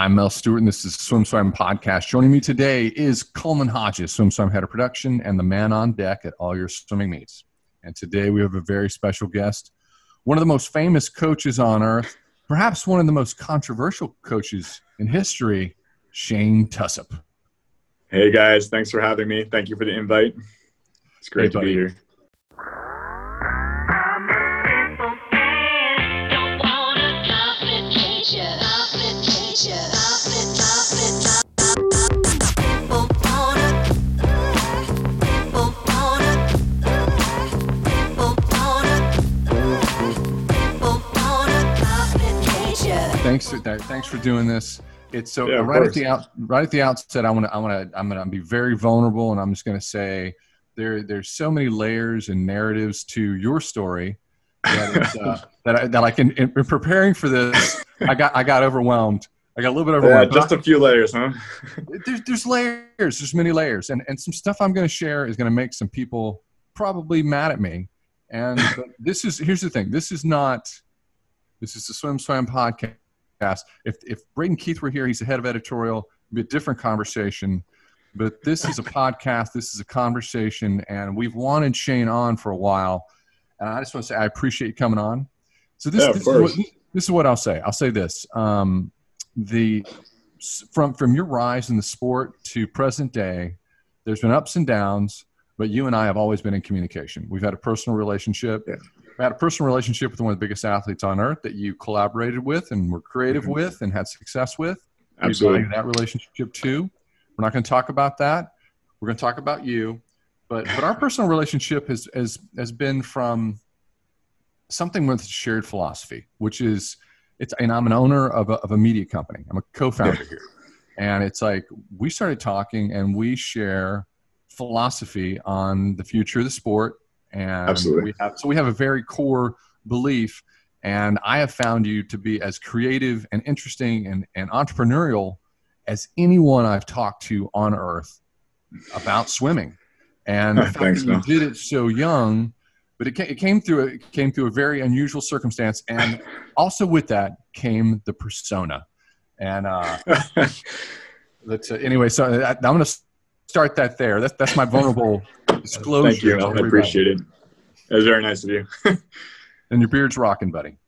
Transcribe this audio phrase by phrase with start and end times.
[0.00, 2.08] I'm Mel Stewart, and this is SwimSwam Podcast.
[2.08, 6.20] Joining me today is Coleman Hodges, SwimSwam Head of Production, and the man on deck
[6.24, 7.44] at all your swimming meets.
[7.84, 9.72] And today we have a very special guest,
[10.24, 12.16] one of the most famous coaches on earth,
[12.48, 15.76] perhaps one of the most controversial coaches in history,
[16.12, 17.20] Shane Tusup.
[18.08, 19.44] Hey guys, thanks for having me.
[19.52, 20.34] Thank you for the invite.
[21.18, 21.94] It's great hey, to be here.
[43.30, 43.80] Thanks for that.
[43.82, 44.82] Thanks for doing this.
[45.12, 47.24] It's so yeah, right at the out, right at the outset.
[47.24, 49.64] I want to, I want to, I'm going to be very vulnerable, and I'm just
[49.64, 50.34] going to say
[50.74, 54.18] there, there's so many layers and narratives to your story
[54.64, 56.32] that, uh, that I, that I can.
[56.32, 59.28] In, in, preparing for this, I got, I got overwhelmed.
[59.56, 60.32] I got a little bit overwhelmed.
[60.32, 61.30] Yeah, just a few layers, huh?
[62.06, 62.84] there's, there's layers.
[62.98, 65.72] There's many layers, and and some stuff I'm going to share is going to make
[65.72, 66.42] some people
[66.74, 67.88] probably mad at me.
[68.30, 68.60] And
[68.98, 69.90] this is here's the thing.
[69.90, 70.68] This is not.
[71.60, 72.94] This is the Swim Swam podcast
[73.40, 73.62] podcast.
[73.84, 76.08] If if Braden Keith were here, he's the head of editorial.
[76.28, 77.64] It'd be a different conversation.
[78.14, 79.52] But this is a podcast.
[79.52, 83.06] This is a conversation, and we've wanted Shane on for a while.
[83.60, 85.28] And I just want to say I appreciate you coming on.
[85.78, 87.60] So this, yeah, this, is, what, this is what I'll say.
[87.60, 88.90] I'll say this: um,
[89.36, 89.86] the
[90.72, 93.56] from from your rise in the sport to present day,
[94.04, 95.24] there's been ups and downs,
[95.56, 97.26] but you and I have always been in communication.
[97.30, 98.64] We've had a personal relationship.
[98.66, 98.74] Yeah
[99.22, 102.44] had a personal relationship with one of the biggest athletes on earth that you collaborated
[102.44, 103.52] with and were creative mm-hmm.
[103.52, 104.78] with and had success with.
[105.22, 105.68] Absolutely.
[105.74, 106.90] that relationship too.
[107.36, 108.52] We're not going to talk about that.
[109.00, 110.00] We're going to talk about you.
[110.48, 113.60] But, but our personal relationship has, has, has been from
[114.68, 116.96] something with shared philosophy, which is
[117.38, 119.44] it's, and I'm an owner of a, of a media company.
[119.50, 120.40] I'm a co-founder here.
[120.98, 124.06] And it's like, we started talking and we share
[124.48, 126.96] philosophy on the future of the sport
[127.32, 128.04] and Absolutely.
[128.04, 129.54] We have, so we have a very core
[129.86, 130.42] belief.
[130.82, 135.36] And I have found you to be as creative and interesting and, and entrepreneurial
[135.86, 138.20] as anyone I've talked to on earth
[138.94, 139.76] about swimming.
[140.26, 142.54] And the fact Thanks, that you did it so young,
[142.98, 145.82] but it, it came through a, it came through a very unusual circumstance.
[145.88, 146.22] And
[146.56, 148.86] also with that came the persona.
[149.38, 149.98] And uh,
[151.44, 152.96] let's, uh, anyway, so I, I'm going to
[153.50, 154.20] start that there.
[154.20, 155.22] That's, that's my vulnerable
[155.62, 156.10] disclosure.
[156.10, 156.40] Thank you.
[156.40, 157.18] I appreciate it.
[157.88, 158.66] That was very nice of you.
[159.70, 160.78] and your beard's rocking, buddy.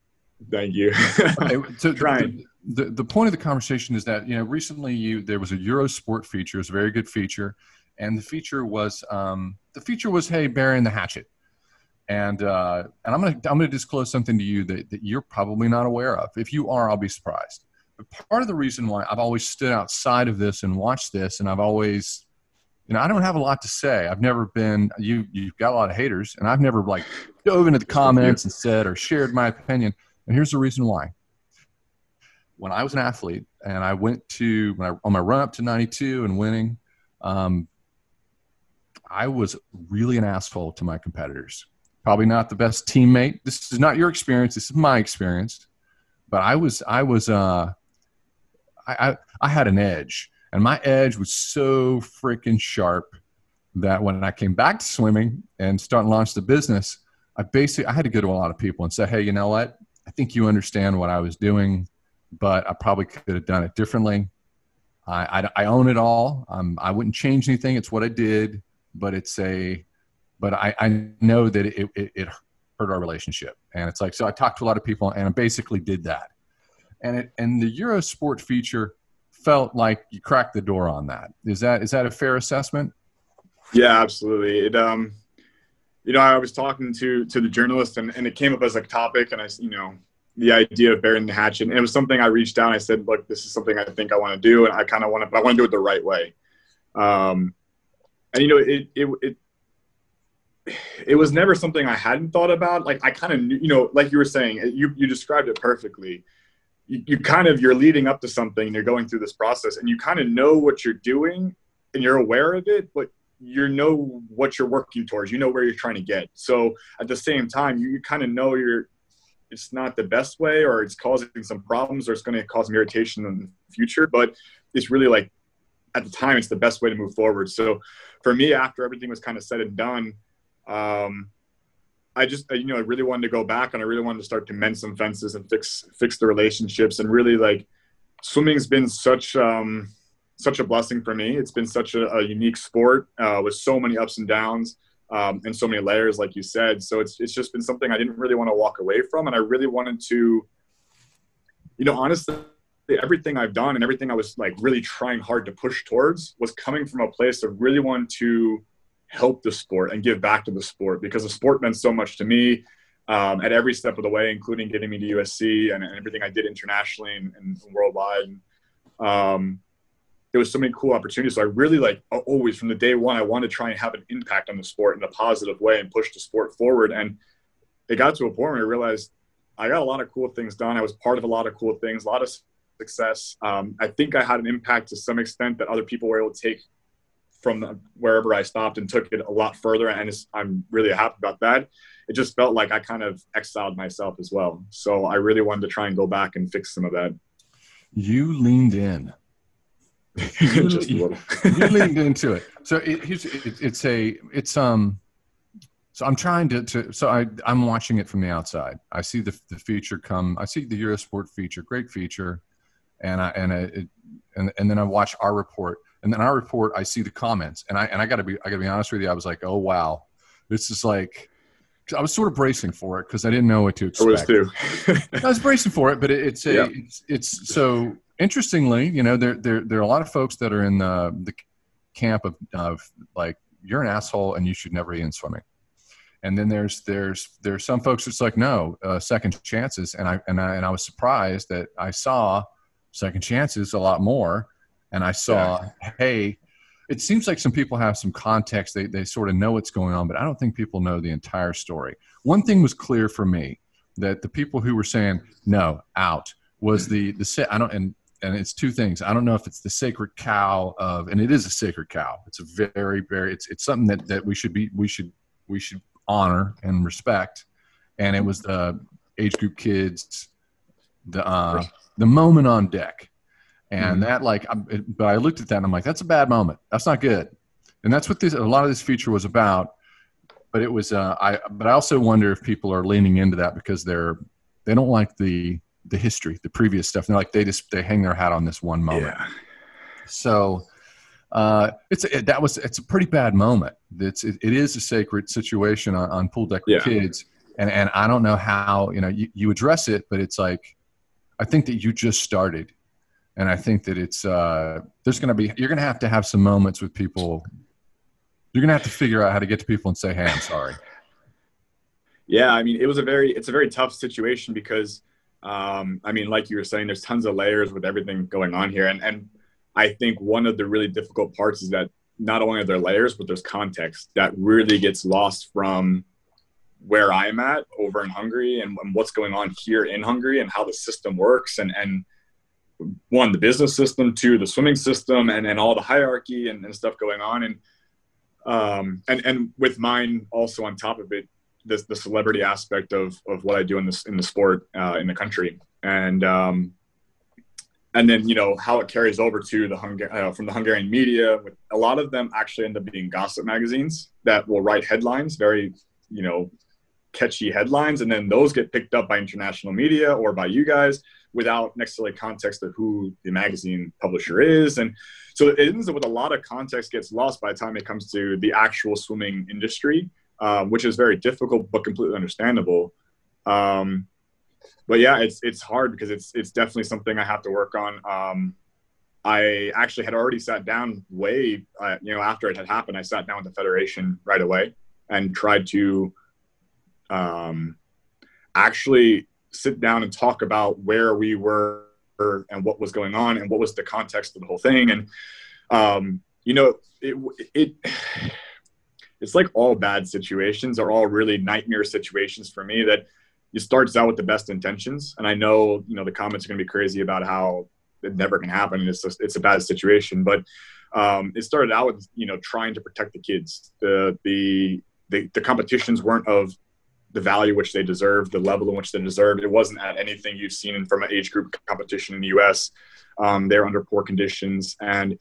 [0.51, 0.93] Thank you.
[1.41, 2.45] okay, so Trying.
[2.65, 5.53] The, the, the point of the conversation is that you know recently you there was
[5.53, 7.57] a Eurosport feature, it was a very good feature,
[7.99, 11.29] and the feature was um, the feature was hey burying the hatchet,
[12.09, 15.69] and uh, and I'm gonna I'm gonna disclose something to you that, that you're probably
[15.69, 16.31] not aware of.
[16.37, 17.65] If you are, I'll be surprised.
[17.97, 21.41] But part of the reason why I've always stood outside of this and watched this,
[21.41, 22.27] and I've always
[22.87, 24.07] you know, I don't have a lot to say.
[24.07, 25.27] I've never been you.
[25.33, 27.05] You've got a lot of haters, and I've never like
[27.45, 29.95] dove into the comments and said or shared my opinion.
[30.27, 31.13] And here's the reason why.
[32.57, 35.53] When I was an athlete, and I went to when I, on my run up
[35.55, 36.79] to 92 and winning,
[37.21, 37.69] um,
[39.09, 39.57] I was
[39.89, 41.67] really an asshole to my competitors.
[42.03, 43.41] Probably not the best teammate.
[43.45, 44.55] This is not your experience.
[44.55, 45.67] This is my experience.
[46.29, 47.73] But I was, I was, uh,
[48.87, 53.17] I, I, I had an edge and my edge was so freaking sharp
[53.77, 56.99] that when I came back to swimming and start and launch the business,
[57.37, 59.33] I basically I had to go to a lot of people and say, hey, you
[59.33, 59.79] know what?
[60.07, 61.89] I think you understand what I was doing,
[62.39, 64.29] but I probably could have done it differently.
[65.07, 66.45] I, I, I own it all.
[66.49, 67.77] Um, I wouldn't change anything.
[67.77, 68.63] It's what I did,
[68.95, 69.85] but it's a,
[70.39, 72.29] but I, I know that it, it, it
[72.79, 73.57] hurt our relationship.
[73.75, 76.05] And it's like, so I talked to a lot of people and I basically did
[76.05, 76.31] that.
[77.01, 78.95] And it, and the Eurosport feature
[79.45, 81.33] felt like you cracked the door on that.
[81.45, 82.93] Is that is that a fair assessment?
[83.73, 84.61] Yeah, absolutely.
[84.67, 85.13] It um,
[86.05, 88.77] you know, I was talking to to the journalist, and, and it came up as
[88.77, 89.95] a topic, and I, you know,
[90.37, 92.73] the idea of burying the hatchet, and it was something I reached out.
[92.73, 95.05] I said, look, this is something I think I want to do, and I kind
[95.05, 96.35] of want to, but I want to do it the right way.
[96.95, 97.55] Um,
[98.35, 99.37] and you know, it it it
[101.07, 102.85] it was never something I hadn't thought about.
[102.85, 105.61] Like I kind of knew, you know, like you were saying, you you described it
[105.61, 106.25] perfectly
[107.07, 109.89] you, kind of you're leading up to something and you're going through this process and
[109.89, 111.55] you kind of know what you're doing
[111.95, 113.09] and you're aware of it but
[113.45, 115.33] you know what you're working towards.
[115.33, 116.29] You know where you're trying to get.
[116.35, 118.89] So at the same time you, you kind of know you're
[119.51, 122.67] it's not the best way or it's causing some problems or it's going to cause
[122.67, 124.35] some irritation in the future but
[124.73, 125.31] it's really like
[125.95, 127.51] at the time it's the best way to move forward.
[127.51, 127.81] So
[128.23, 130.15] for me after everything was kind of said and done
[130.69, 131.31] um,
[132.15, 134.25] I just you know I really wanted to go back and I really wanted to
[134.25, 137.67] start to mend some fences and fix fix the relationships and really like
[138.23, 139.89] swimming's been such um,
[140.37, 141.37] such a blessing for me.
[141.37, 144.77] It's been such a, a unique sport uh, with so many ups and downs
[145.11, 146.83] um, and so many layers, like you said.
[146.83, 149.37] So it's it's just been something I didn't really want to walk away from, and
[149.37, 150.47] I really wanted to,
[151.77, 152.37] you know, honestly,
[153.03, 156.53] everything I've done and everything I was like really trying hard to push towards was
[156.53, 158.65] coming from a place of really wanting to
[159.13, 162.17] help the sport and give back to the sport because the sport meant so much
[162.17, 162.65] to me
[163.09, 166.23] um, at every step of the way, including getting me to USC and, and everything
[166.23, 168.25] I did internationally and, and worldwide.
[168.25, 168.41] And,
[169.07, 169.61] um,
[170.33, 171.35] there was so many cool opportunities.
[171.35, 173.93] So I really like always from the day one, I wanted to try and have
[173.93, 176.91] an impact on the sport in a positive way and push the sport forward.
[176.91, 177.19] And
[177.91, 179.11] it got to a point where I realized
[179.59, 180.79] I got a lot of cool things done.
[180.79, 182.31] I was part of a lot of cool things, a lot of
[182.81, 183.37] success.
[183.43, 186.33] Um, I think I had an impact to some extent that other people were able
[186.33, 186.63] to take
[187.43, 189.89] from the, wherever I stopped and took it a lot further.
[189.89, 191.69] And I'm really happy about that.
[192.09, 194.65] It just felt like I kind of exiled myself as well.
[194.71, 197.15] So I really wanted to try and go back and fix some of that.
[197.93, 199.13] You leaned in.
[200.41, 201.19] you, just a little.
[201.45, 202.45] you leaned into it.
[202.65, 205.01] So it, it, it's a, it's, um,
[205.93, 208.79] so I'm trying to, to so I, I'm watching it from the outside.
[208.93, 212.43] I see the, the feature come, I see the Eurosport feature, great feature.
[213.01, 213.89] And I, and it,
[214.37, 217.65] and, and then I watch our report and then our report, I see the comments,
[217.69, 219.09] and I and I got to be I got to be honest with you.
[219.09, 220.05] I was like, oh wow,
[220.49, 221.29] this is like.
[221.97, 224.09] I was sort of bracing for it because I didn't know what to expect.
[224.09, 224.51] I was too.
[225.25, 226.69] I was bracing for it, but it, it's a yeah.
[226.71, 230.53] it's, it's so interestingly, you know, there there there are a lot of folks that
[230.53, 231.35] are in the the
[231.95, 232.81] camp of of
[233.17, 235.43] like you're an asshole and you should never be in swimming
[236.23, 240.21] and then there's there's there's some folks that's like no uh, second chances and I
[240.29, 242.45] and I and I was surprised that I saw
[242.93, 244.49] second chances a lot more
[244.93, 245.93] and I saw, yeah.
[245.99, 246.39] hey,
[246.89, 248.75] it seems like some people have some context.
[248.75, 251.11] They, they sort of know what's going on, but I don't think people know the
[251.11, 251.97] entire story.
[252.23, 253.61] One thing was clear for me
[253.97, 258.37] that the people who were saying, no, out, was the, the, I don't, and, and
[258.37, 259.03] it's two things.
[259.03, 262.21] I don't know if it's the sacred cow of, and it is a sacred cow.
[262.27, 265.11] It's a very, very, it's, it's something that, that we should be, we should,
[265.49, 267.47] we should honor and respect.
[267.99, 268.79] And it was the
[269.19, 270.29] age group kids,
[271.07, 271.65] the, uh,
[271.99, 273.11] the moment on deck
[273.73, 274.01] and mm-hmm.
[274.01, 274.47] that like
[274.89, 277.29] but i looked at that and i'm like that's a bad moment that's not good
[277.83, 279.75] and that's what this a lot of this feature was about
[280.53, 283.55] but it was uh, i but i also wonder if people are leaning into that
[283.55, 284.19] because they're
[284.67, 288.03] they don't like the the history the previous stuff they're like they just they hang
[288.03, 289.27] their hat on this one moment yeah.
[290.07, 290.63] so
[291.33, 293.75] uh, it's it, that was it's a pretty bad moment.
[293.99, 296.85] It's it, it is a sacred situation on, on pool deck with yeah.
[296.85, 297.25] kids,
[297.59, 300.77] and and I don't know how you know you, you address it, but it's like
[301.39, 302.73] I think that you just started
[303.37, 306.09] and I think that it's uh, there's going to be you're going to have to
[306.09, 307.45] have some moments with people.
[308.53, 310.27] You're going to have to figure out how to get to people and say, "Hey,
[310.27, 310.75] I'm sorry."
[312.27, 315.03] Yeah, I mean, it was a very it's a very tough situation because
[315.43, 318.71] um, I mean, like you were saying, there's tons of layers with everything going on
[318.71, 319.29] here, and and
[319.75, 323.15] I think one of the really difficult parts is that not only are there layers,
[323.15, 326.05] but there's context that really gets lost from
[326.87, 330.51] where I'm at over in Hungary and, and what's going on here in Hungary and
[330.51, 332.05] how the system works and and
[333.11, 336.75] one the business system two the swimming system and, and all the hierarchy and, and
[336.75, 337.43] stuff going on.
[337.45, 337.59] And
[338.45, 341.29] um and and with mine also on top of it
[341.65, 344.97] this the celebrity aspect of of what i do in this in the sport uh,
[345.01, 345.59] in the country.
[345.83, 346.73] And um
[347.95, 350.91] and then you know how it carries over to the Hungar- uh, from the hungarian
[350.91, 351.39] media
[351.73, 355.73] a lot of them actually end up being gossip magazines that will write headlines very
[356.11, 356.51] you know
[357.13, 358.01] catchy headlines.
[358.01, 361.03] And then those get picked up by international media or by you guys
[361.35, 364.79] without necessarily context of who the magazine publisher is.
[364.79, 364.95] And
[365.35, 367.87] so it ends up with a lot of context gets lost by the time it
[367.87, 370.11] comes to the actual swimming industry,
[370.41, 372.93] um, which is very difficult but completely understandable.
[373.47, 374.07] Um,
[374.87, 378.01] but yeah, it's it's hard because it's it's definitely something I have to work on.
[378.09, 378.55] Um,
[379.25, 382.99] I actually had already sat down way, uh, you know, after it had happened.
[382.99, 384.75] I sat down with the federation right away
[385.09, 386.13] and tried to
[387.09, 387.77] um,
[388.55, 391.85] actually sit down and talk about where we were
[392.51, 394.91] and what was going on and what was the context of the whole thing.
[394.91, 395.09] And,
[395.71, 397.17] um, you know, it,
[397.55, 397.75] it,
[399.21, 403.07] it's like all bad situations are all really nightmare situations for me that
[403.53, 405.15] it starts out with the best intentions.
[405.19, 407.69] And I know, you know, the comments are going to be crazy about how
[408.03, 408.87] it never can happen.
[408.89, 410.45] It's just, it's a bad situation, but,
[410.95, 413.73] um, it started out with, you know, trying to protect the kids.
[413.81, 416.53] The, the, the, the competitions weren't of
[417.13, 419.39] the value which they deserve, the level in which they deserve.
[419.39, 422.71] It wasn't at anything you've seen from an age group competition in the U.S.
[423.19, 425.19] Um, they're under poor conditions, and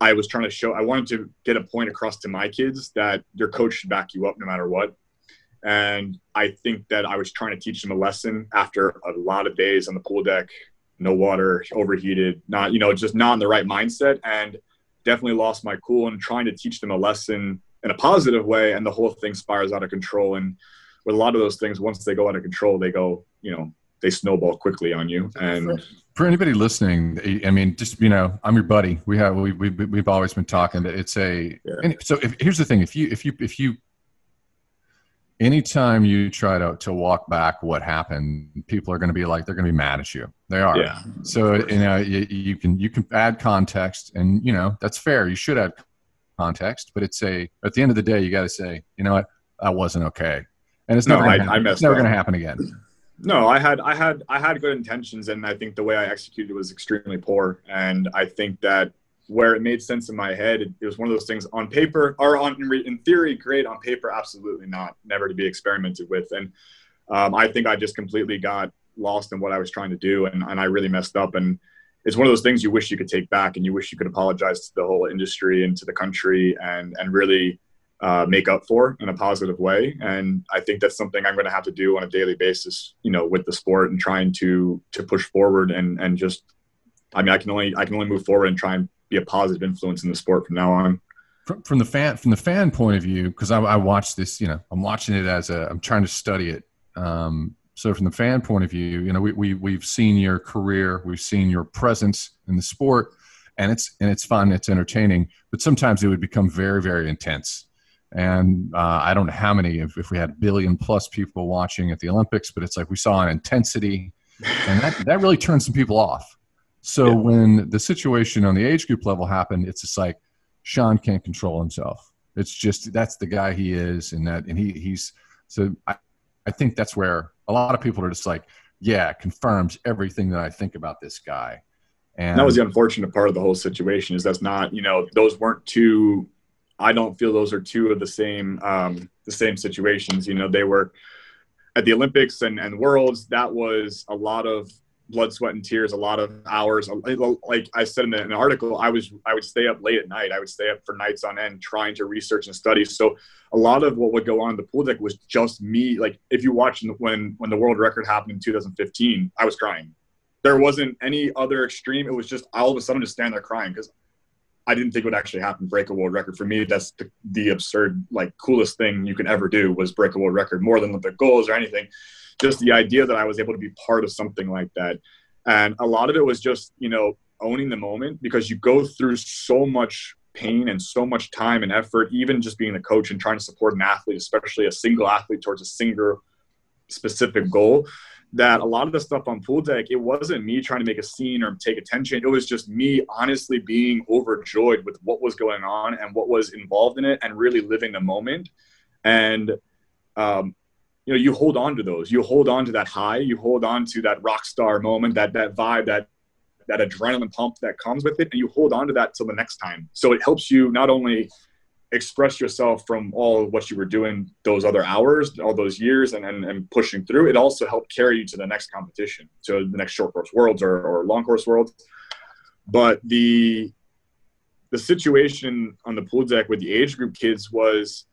[0.00, 0.72] I was trying to show.
[0.72, 4.14] I wanted to get a point across to my kids that your coach should back
[4.14, 4.94] you up no matter what.
[5.62, 9.46] And I think that I was trying to teach them a lesson after a lot
[9.46, 10.48] of days on the pool deck,
[10.98, 14.20] no water, overheated, not, you know, just not in the right mindset.
[14.24, 14.56] And
[15.04, 18.72] definitely lost my cool and trying to teach them a lesson in a positive way.
[18.72, 20.36] And the whole thing spirals out of control.
[20.36, 20.56] And
[21.04, 23.50] with a lot of those things, once they go out of control, they go, you
[23.50, 25.30] know, they snowball quickly on you.
[25.40, 25.82] And
[26.14, 29.00] for anybody listening, I mean, just, you know, I'm your buddy.
[29.06, 31.92] We have, we, we, we've always been talking that it's a, yeah.
[32.00, 33.76] so if, here's the thing, if you, if you, if you,
[35.38, 39.44] anytime you try to, to walk back what happened, people are going to be like,
[39.44, 40.32] they're going to be mad at you.
[40.48, 40.78] They are.
[40.78, 41.00] Yeah.
[41.22, 45.28] So, you know, you, you can, you can add context and, you know, that's fair.
[45.28, 45.72] You should add
[46.38, 49.04] context, but it's a, at the end of the day, you got to say, you
[49.04, 49.26] know what,
[49.60, 50.46] that wasn't okay.
[50.90, 52.58] And it's never, no, gonna I, I it's never going to happen again.
[53.20, 56.04] No, I had, I had, I had good intentions and I think the way I
[56.06, 57.60] executed was extremely poor.
[57.68, 58.92] And I think that
[59.30, 60.60] where it made sense in my head.
[60.60, 63.64] It, it was one of those things on paper or on in theory, great.
[63.64, 64.96] On paper, absolutely not.
[65.04, 66.32] Never to be experimented with.
[66.32, 66.50] And
[67.08, 70.26] um, I think I just completely got lost in what I was trying to do,
[70.26, 71.36] and, and I really messed up.
[71.36, 71.60] And
[72.04, 73.98] it's one of those things you wish you could take back, and you wish you
[73.98, 77.60] could apologize to the whole industry and to the country, and and really
[78.02, 79.96] uh, make up for in a positive way.
[80.00, 82.94] And I think that's something I'm going to have to do on a daily basis,
[83.02, 86.42] you know, with the sport and trying to to push forward and and just.
[87.12, 89.22] I mean, I can only I can only move forward and try and be a
[89.22, 91.00] positive influence in the sport from now on.
[91.64, 94.46] From, the fan from the fan point of view, because I, I watch this, you
[94.46, 96.62] know, I'm watching it as a, I'm trying to study it.
[96.94, 100.38] Um, so from the fan point of view, you know, we, we we've seen your
[100.38, 103.08] career, we've seen your presence in the sport,
[103.58, 107.66] and it's and it's fun, it's entertaining, but sometimes it would become very very intense.
[108.12, 111.46] And uh, I don't know how many, if, if we had a billion plus people
[111.46, 114.12] watching at the Olympics, but it's like we saw an intensity,
[114.66, 116.36] and that that really turned some people off.
[116.80, 117.14] So yeah.
[117.14, 120.16] when the situation on the age group level happened, it's just like
[120.62, 122.10] Shane can't control himself.
[122.36, 125.12] It's just that's the guy he is, and that and he he's
[125.46, 125.96] so I,
[126.46, 128.44] I think that's where a lot of people are just like,
[128.80, 131.62] yeah, confirms everything that I think about this guy.
[132.16, 135.08] And that was the unfortunate part of the whole situation is that's not you know
[135.14, 136.28] those weren't two.
[136.80, 140.26] I don't feel those are two of the same um, the same situations.
[140.26, 140.92] You know, they were
[141.76, 143.26] at the Olympics and, and Worlds.
[143.28, 144.70] That was a lot of
[145.10, 146.88] blood, sweat, and tears, a lot of hours.
[146.88, 150.32] Like I said in an article, I was I would stay up late at night.
[150.32, 152.84] I would stay up for nights on end trying to research and study.
[152.84, 153.16] So
[153.52, 155.98] a lot of what would go on in the pool deck was just me.
[155.98, 159.94] Like if you watch when when the world record happened in 2015, I was crying.
[160.42, 162.06] There wasn't any other extreme.
[162.06, 163.90] It was just all of a sudden just stand there crying because
[164.66, 165.66] I didn't think would actually happen.
[165.66, 166.64] Break a world record for me.
[166.64, 170.34] That's the, the absurd, like coolest thing you can ever do was break a world
[170.34, 171.88] record more than Olympic goals or anything
[172.40, 174.98] just the idea that I was able to be part of something like that.
[175.46, 178.84] And a lot of it was just, you know, owning the moment because you go
[178.84, 183.10] through so much pain and so much time and effort, even just being a coach
[183.10, 186.22] and trying to support an athlete, especially a single athlete towards a single
[186.88, 187.86] specific goal.
[188.32, 190.98] That a lot of the stuff on pool deck, it wasn't me trying to make
[190.98, 192.22] a scene or take attention.
[192.22, 196.52] It was just me honestly being overjoyed with what was going on and what was
[196.52, 198.48] involved in it and really living the moment.
[199.02, 199.52] And
[200.16, 200.54] um,
[201.06, 203.64] you know you hold on to those you hold on to that high you hold
[203.64, 206.06] on to that rock star moment that that vibe that
[206.68, 209.32] that adrenaline pump that comes with it and you hold on to that till the
[209.32, 211.28] next time so it helps you not only
[211.92, 216.24] express yourself from all what you were doing those other hours all those years and,
[216.24, 219.76] and, and pushing through it also helped carry you to the next competition to the
[219.76, 221.74] next short course worlds or, or long course worlds
[222.66, 223.72] but the
[224.70, 228.06] the situation on the pool deck with the age group kids was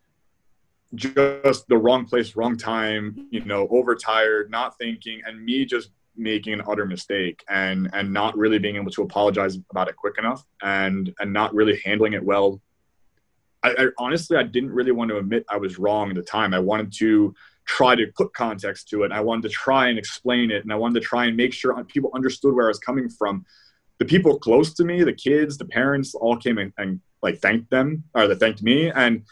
[0.96, 6.54] just the wrong place, wrong time, you know, overtired, not thinking, and me just making
[6.54, 10.44] an utter mistake and and not really being able to apologize about it quick enough
[10.64, 12.62] and and not really handling it well.
[13.68, 16.54] I, I honestly I didn't really want to admit I was wrong at the time.
[16.54, 19.12] I wanted to try to put context to it.
[19.12, 21.84] I wanted to try and explain it, and I wanted to try and make sure
[21.86, 23.46] people understood where I was coming from.
[24.00, 27.70] The people close to me, the kids, the parents, all came and, and like thanked
[27.70, 29.24] them or they thanked me, and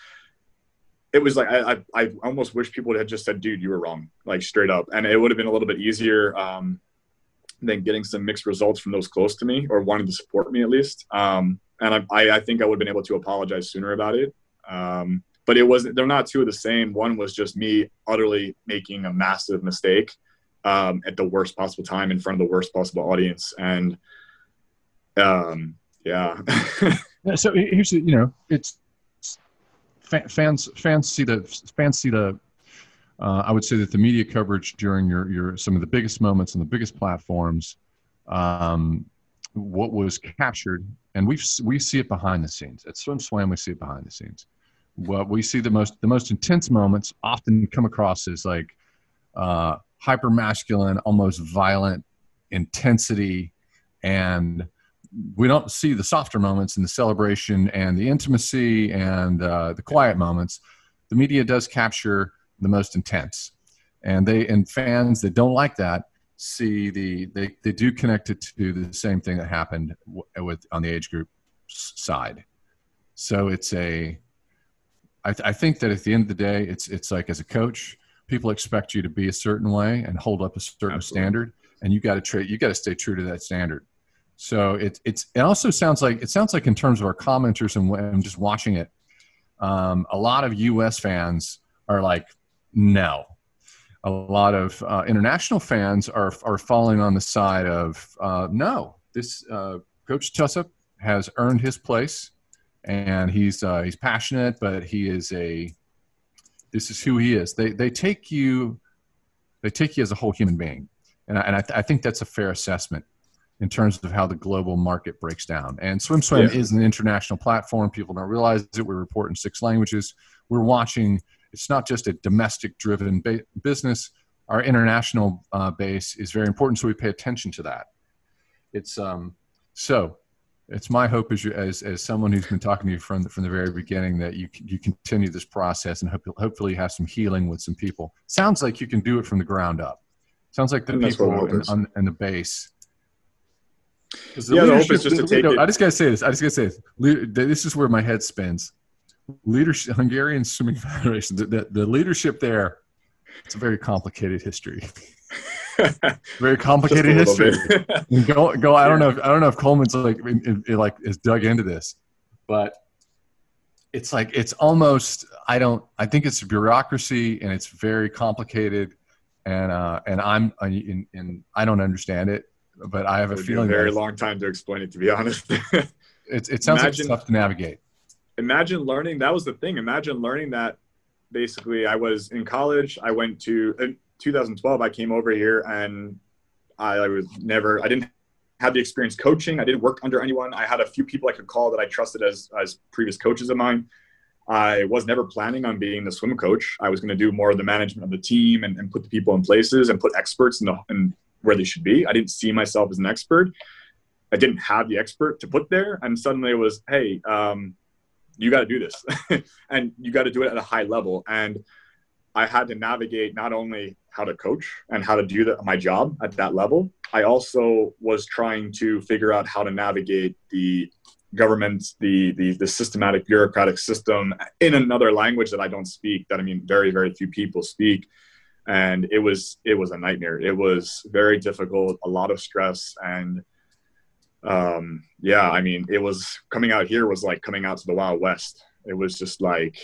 [1.13, 3.79] it was like I, I, I almost wish people had just said, "Dude, you were
[3.79, 6.81] wrong," like straight up, and it would have been a little bit easier um,
[7.61, 10.61] than getting some mixed results from those close to me or wanting to support me
[10.61, 11.05] at least.
[11.11, 14.33] Um, and I, I, think I would have been able to apologize sooner about it.
[14.67, 15.95] Um, but it wasn't.
[15.95, 16.93] They're not two of the same.
[16.93, 20.11] One was just me utterly making a massive mistake
[20.63, 23.97] um, at the worst possible time in front of the worst possible audience, and
[25.17, 26.41] um, yeah.
[27.35, 28.79] so here's the, you know it's
[30.01, 31.41] fans fans see the
[31.75, 32.39] fans see the
[33.19, 36.21] uh, I would say that the media coverage during your your some of the biggest
[36.21, 37.77] moments on the biggest platforms,
[38.27, 39.05] um,
[39.55, 40.85] what was captured,
[41.15, 43.49] and we we see it behind the scenes at Swim Swam.
[43.49, 44.47] We see it behind the scenes.
[44.95, 48.75] What we see the most the most intense moments often come across as like
[49.35, 52.03] uh, hyper masculine, almost violent,
[52.51, 53.51] intensity
[54.03, 54.67] and
[55.35, 59.81] we don't see the softer moments and the celebration and the intimacy and uh, the
[59.81, 60.59] quiet moments.
[61.09, 63.51] The media does capture the most intense,
[64.03, 66.05] and they and fans that don't like that
[66.37, 69.95] see the they they do connect it to the same thing that happened
[70.37, 71.29] with on the age group
[71.67, 72.43] side.
[73.15, 74.17] So it's a
[75.23, 77.39] I, th- I think that at the end of the day, it's it's like as
[77.39, 80.95] a coach, people expect you to be a certain way and hold up a certain
[80.95, 81.23] Absolutely.
[81.23, 82.49] standard, and you got to trade.
[82.49, 83.85] You got to stay true to that standard.
[84.37, 87.75] So it, it's it also sounds like it sounds like in terms of our commenters
[87.75, 88.91] and I'm just watching it,
[89.59, 90.99] um, a lot of U.S.
[90.99, 92.27] fans are like,
[92.73, 93.25] no.
[94.05, 98.95] A lot of uh, international fans are are falling on the side of uh, no.
[99.13, 100.69] This uh, Coach Tusup
[100.99, 102.31] has earned his place,
[102.83, 105.73] and he's uh, he's passionate, but he is a
[106.71, 107.53] this is who he is.
[107.53, 108.79] They they take you
[109.61, 110.87] they take you as a whole human being,
[111.27, 113.03] and I, and I, th- I think that's a fair assessment
[113.59, 115.79] in terms of how the global market breaks down.
[115.81, 116.59] And SwimSwam yeah.
[116.59, 117.89] is an international platform.
[117.89, 118.85] People don't realize it.
[118.85, 120.13] We report in six languages.
[120.49, 121.21] We're watching.
[121.53, 124.11] It's not just a domestic-driven ba- business.
[124.47, 127.87] Our international uh, base is very important, so we pay attention to that.
[128.73, 129.35] It's um,
[129.73, 130.17] so.
[130.67, 133.29] It's my hope as, you, as as someone who's been talking to you from the,
[133.29, 136.91] from the very beginning that you you continue this process and hope, hopefully you have
[136.91, 138.15] some healing with some people.
[138.25, 140.01] Sounds like you can do it from the ground up.
[140.49, 141.31] Sounds like the and people
[141.69, 142.71] on, on the base
[144.35, 145.57] the yeah, the hope is just to take it.
[145.57, 146.23] I just gotta say this.
[146.23, 146.79] I just gotta say this.
[147.31, 148.73] This is where my head spins.
[149.45, 151.35] Leadership, Hungarian Swimming Federation.
[151.35, 152.79] The, the, the leadership there.
[153.43, 154.87] It's a very complicated history.
[156.39, 157.51] very complicated history.
[158.25, 158.75] go, go.
[158.75, 159.09] I don't know.
[159.09, 161.95] If, I don't know if Coleman's like, in, in, like, is dug into this,
[162.47, 162.75] but
[163.91, 165.25] it's like it's almost.
[165.47, 165.83] I don't.
[165.99, 168.95] I think it's bureaucracy and it's very complicated,
[169.45, 172.45] and uh, and I'm, in, in I don't understand it
[172.77, 174.91] but I have a feeling a very long time to explain it.
[174.93, 177.79] To be honest, it, it sounds imagine, like tough to navigate.
[178.37, 179.19] Imagine learning.
[179.19, 179.77] That was the thing.
[179.77, 180.77] Imagine learning that.
[181.31, 182.99] Basically, I was in college.
[183.01, 184.81] I went to in 2012.
[184.81, 186.19] I came over here, and
[186.77, 187.83] I, I was never.
[187.83, 188.09] I didn't
[188.59, 189.59] have the experience coaching.
[189.59, 190.53] I didn't work under anyone.
[190.53, 193.49] I had a few people I could call that I trusted as as previous coaches
[193.49, 193.89] of mine.
[194.47, 196.77] I was never planning on being the swim coach.
[196.79, 199.01] I was going to do more of the management of the team and, and put
[199.01, 202.05] the people in places and put experts in the in where they should be.
[202.05, 203.51] I didn't see myself as an expert.
[204.31, 205.99] I didn't have the expert to put there.
[206.01, 207.75] And suddenly it was, hey, um,
[208.37, 209.05] you got to do this.
[209.69, 211.23] And you got to do it at a high level.
[211.27, 211.63] And
[212.35, 215.75] I had to navigate not only how to coach and how to do the, my
[215.75, 220.91] job at that level, I also was trying to figure out how to navigate the
[221.33, 226.39] government, the, the, the systematic bureaucratic system in another language that I don't speak, that
[226.39, 228.07] I mean, very, very few people speak.
[228.67, 230.39] And it was it was a nightmare.
[230.39, 233.43] It was very difficult a lot of stress and
[234.45, 237.93] um yeah i mean it was coming out here was like coming out to the
[237.93, 238.63] wild west.
[238.85, 239.77] It was just like